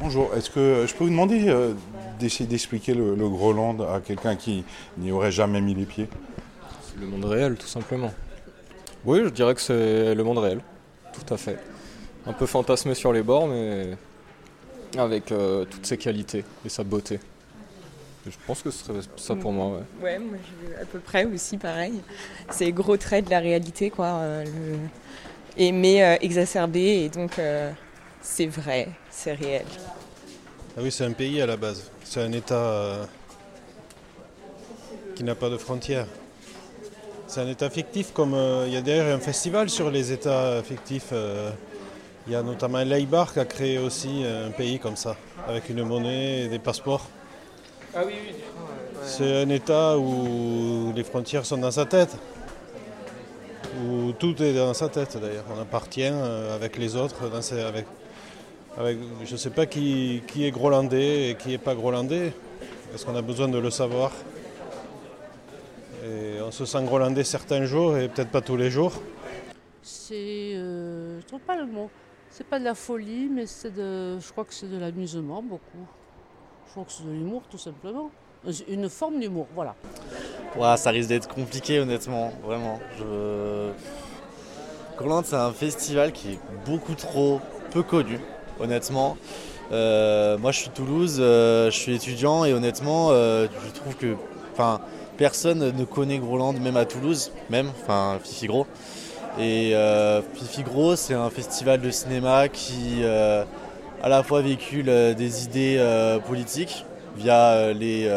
[0.00, 1.72] Bonjour, est-ce que je peux vous demander euh,
[2.20, 4.64] d'essayer d'expliquer le, le Groland à quelqu'un qui
[4.96, 6.08] n'y aurait jamais mis les pieds?
[7.00, 8.12] Le monde réel, tout simplement.
[9.04, 10.60] Oui, je dirais que c'est le monde réel,
[11.12, 11.58] tout à fait.
[12.26, 13.96] Un peu fantasmé sur les bords, mais
[14.96, 17.18] avec euh, toutes ses qualités et sa beauté.
[18.26, 19.82] Je pense que ce serait ça pour moi, ouais.
[20.02, 21.94] Ouais, moi je- à peu près aussi pareil.
[22.50, 24.06] C'est gros traits de la réalité, quoi.
[24.06, 24.76] euh, le...
[25.56, 27.70] et, mais euh, exacerbé, et donc euh,
[28.30, 29.64] c'est vrai, c'est réel.
[30.76, 31.90] Ah oui, c'est un pays à la base.
[32.04, 33.04] C'est un État euh,
[35.16, 36.06] qui n'a pas de frontières.
[37.26, 40.62] C'est un État fictif, comme euh, il y a d'ailleurs un festival sur les États
[40.62, 41.08] fictifs.
[41.12, 41.50] euh,
[42.26, 45.16] il y a notamment Leibar qui a créé aussi un pays comme ça,
[45.48, 47.06] avec une monnaie et des passeports.
[47.94, 48.34] Ah oui, oui.
[49.02, 52.14] C'est un État où les frontières sont dans sa tête.
[53.82, 55.44] Où tout est dans sa tête d'ailleurs.
[55.56, 56.04] On appartient
[56.54, 57.30] avec les autres.
[57.30, 57.86] Dans ses- avec,
[58.78, 62.32] avec- je ne sais pas qui, qui est grolandais et qui n'est pas grolandais.
[62.94, 64.12] Est-ce qu'on a besoin de le savoir
[66.04, 68.92] Et On se sent grolandais certains jours et peut-être pas tous les jours.
[69.82, 70.52] C'est.
[70.54, 71.90] euh, je trouve pas le mot.
[72.30, 74.18] C'est pas de la folie, mais c'est de.
[74.18, 75.84] Je crois que c'est de l'amusement beaucoup.
[76.66, 78.10] Je crois que c'est de l'humour tout simplement.
[78.68, 79.74] Une forme d'humour, voilà.
[80.56, 82.78] Ouais, ça risque d'être compliqué honnêtement, vraiment.
[82.98, 83.70] Je...
[84.96, 87.40] Groland, c'est un festival qui est beaucoup trop
[87.72, 88.20] peu connu,
[88.60, 89.16] honnêtement.
[89.70, 93.96] Euh, moi je suis de Toulouse, euh, je suis étudiant et honnêtement euh, je trouve
[93.96, 94.16] que
[95.18, 98.66] personne ne connaît Groland, même à Toulouse, même, enfin Fifi Gros.
[99.38, 99.74] Et
[100.34, 106.84] Fifi Gros c'est un festival de cinéma qui à la fois véhicule des idées politiques
[107.16, 108.10] via les,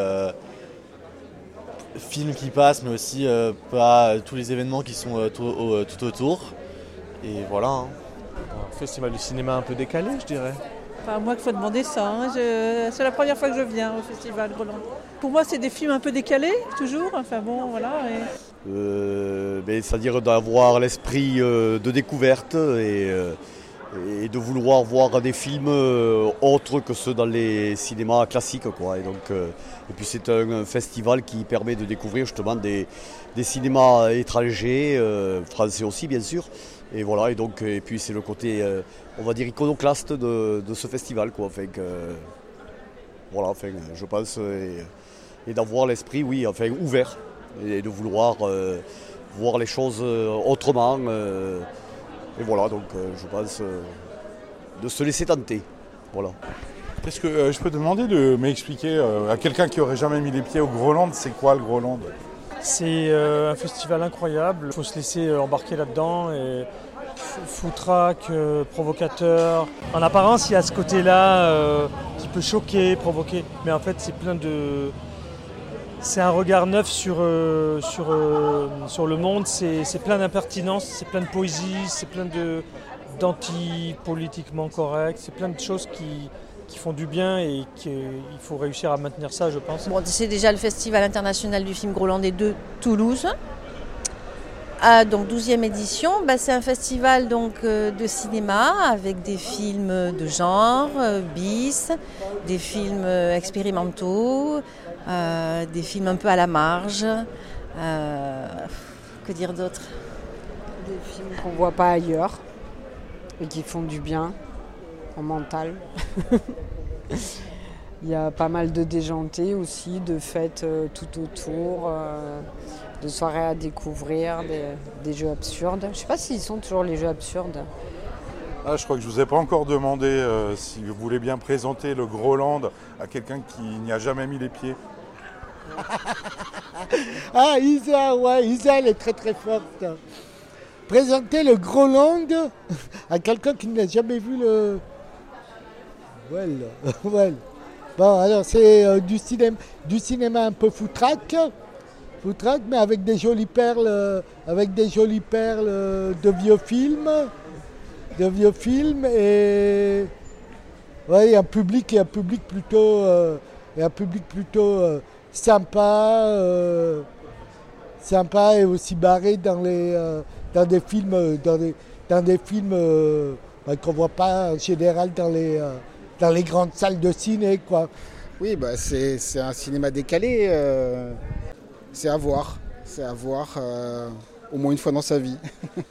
[1.97, 3.27] films qui passent, mais aussi
[3.69, 6.53] pas tous les événements qui sont tout autour.
[7.23, 7.67] Et voilà.
[7.67, 7.87] hein.
[8.37, 10.53] Un festival du cinéma un peu décalé, je dirais.
[11.03, 12.07] Enfin, moi, qu'il faut demander ça.
[12.07, 12.27] hein.
[12.35, 14.79] Je- C'est la première fois que je viens au festival Groland.
[15.19, 17.11] Pour moi, c'est des films un peu décalés, toujours.
[17.13, 17.91] Enfin bon, voilà.
[18.09, 23.33] et- Euh, ben, C'est-à-dire d'avoir l'esprit euh, de découverte et, euh,
[24.21, 28.69] et de vouloir voir des films euh, autres que ceux dans les cinémas classiques.
[28.77, 28.99] Quoi.
[28.99, 29.47] Et, donc, euh,
[29.89, 32.85] et puis c'est un, festival qui permet de découvrir justement des,
[33.35, 36.43] des cinémas étrangers, euh, français aussi bien sûr.
[36.93, 38.81] Et voilà, et donc et puis c'est le côté, euh,
[39.17, 41.31] on va dire, iconoclaste de, ce festival.
[41.31, 41.49] Quoi.
[41.49, 41.81] Que,
[43.31, 47.17] voilà, enfin, je pense, et, d'avoir l'esprit, oui, enfin, ouvert
[47.65, 48.79] et de vouloir euh,
[49.37, 50.99] voir les choses euh, autrement.
[50.99, 53.61] et voilà, donc je pense
[54.81, 55.61] de se laisser tenter.
[56.13, 56.31] Voilà.
[57.07, 60.59] Est-ce que je peux demander de m'expliquer à quelqu'un qui aurait jamais mis les pieds
[60.59, 61.99] au Groland, c'est quoi le Groland
[62.63, 66.31] C'est euh, un festival incroyable, il faut se laisser euh, embarquer là-dedans.
[66.31, 66.65] Et
[67.15, 69.67] foutraque, euh, provocateur.
[69.93, 71.87] En apparence, il y a ce côté-là euh,
[72.19, 74.91] qui peut choquer, provoquer, mais en fait, c'est plein de.
[75.99, 77.17] C'est un regard neuf sur,
[77.81, 78.07] sur,
[78.87, 82.25] sur le monde, c'est plein d'impertinence, c'est plein de poésie, c'est plein
[83.19, 86.27] d'anti-politiquement correct, c'est plein de choses qui,
[86.71, 87.91] qui font du bien et qu'il
[88.39, 89.87] faut réussir à maintenir ça, je pense.
[89.89, 93.27] Bon, c'est déjà le Festival international du film grolandais de Toulouse.
[94.81, 100.11] Ah, donc 12e édition, Bah, c'est un festival donc, euh, de cinéma avec des films
[100.11, 101.91] de genre, euh, bis,
[102.47, 104.59] des films euh, expérimentaux,
[105.07, 107.05] euh, des films un peu à la marge.
[107.77, 108.47] euh,
[109.27, 109.81] que dire d'autre?
[110.87, 112.39] Des films qu'on voit pas ailleurs
[113.39, 114.33] et qui font du bien
[115.17, 115.73] mental.
[118.03, 122.41] Il y a pas mal de déjantés aussi, de fêtes euh, tout autour, euh,
[123.03, 124.63] de soirées à découvrir, des,
[125.03, 125.87] des jeux absurdes.
[125.93, 127.63] Je sais pas s'ils sont toujours les jeux absurdes.
[128.65, 131.39] Ah, je crois que je vous ai pas encore demandé euh, si vous voulez bien
[131.39, 132.61] présenter le Groland
[132.99, 134.75] à quelqu'un qui n'y a jamais mis les pieds.
[137.33, 139.85] Ah, Isa, ouais, Isa, elle est très très forte.
[140.87, 142.27] Présenter le Groland
[143.09, 144.79] à quelqu'un qui n'a jamais vu le.
[146.31, 146.59] Well,
[147.03, 147.33] well.
[147.97, 151.35] Bon, alors c'est euh, du, cinéma, du cinéma un peu foutraque,
[152.23, 157.09] foutraque, mais avec des jolies perles, euh, avec des jolies perles euh, de vieux films,
[158.17, 160.05] de vieux films et
[161.09, 163.35] ouais, un public et un public plutôt, euh,
[163.77, 164.99] et un public plutôt euh,
[165.33, 167.01] sympa, euh,
[168.01, 170.21] sympa et aussi barré dans les, euh,
[170.53, 171.75] dans des films, euh, dans des,
[172.07, 173.33] dans des films euh,
[173.67, 175.73] bah, qu'on voit pas en général dans les, euh,
[176.21, 177.89] dans les grandes salles de ciné, quoi.
[178.39, 180.45] Oui, bah c'est un cinéma décalé.
[180.49, 181.13] euh,
[181.91, 182.57] c'est à voir.
[182.85, 184.09] C'est à voir euh,
[184.51, 185.37] au moins une fois dans sa vie.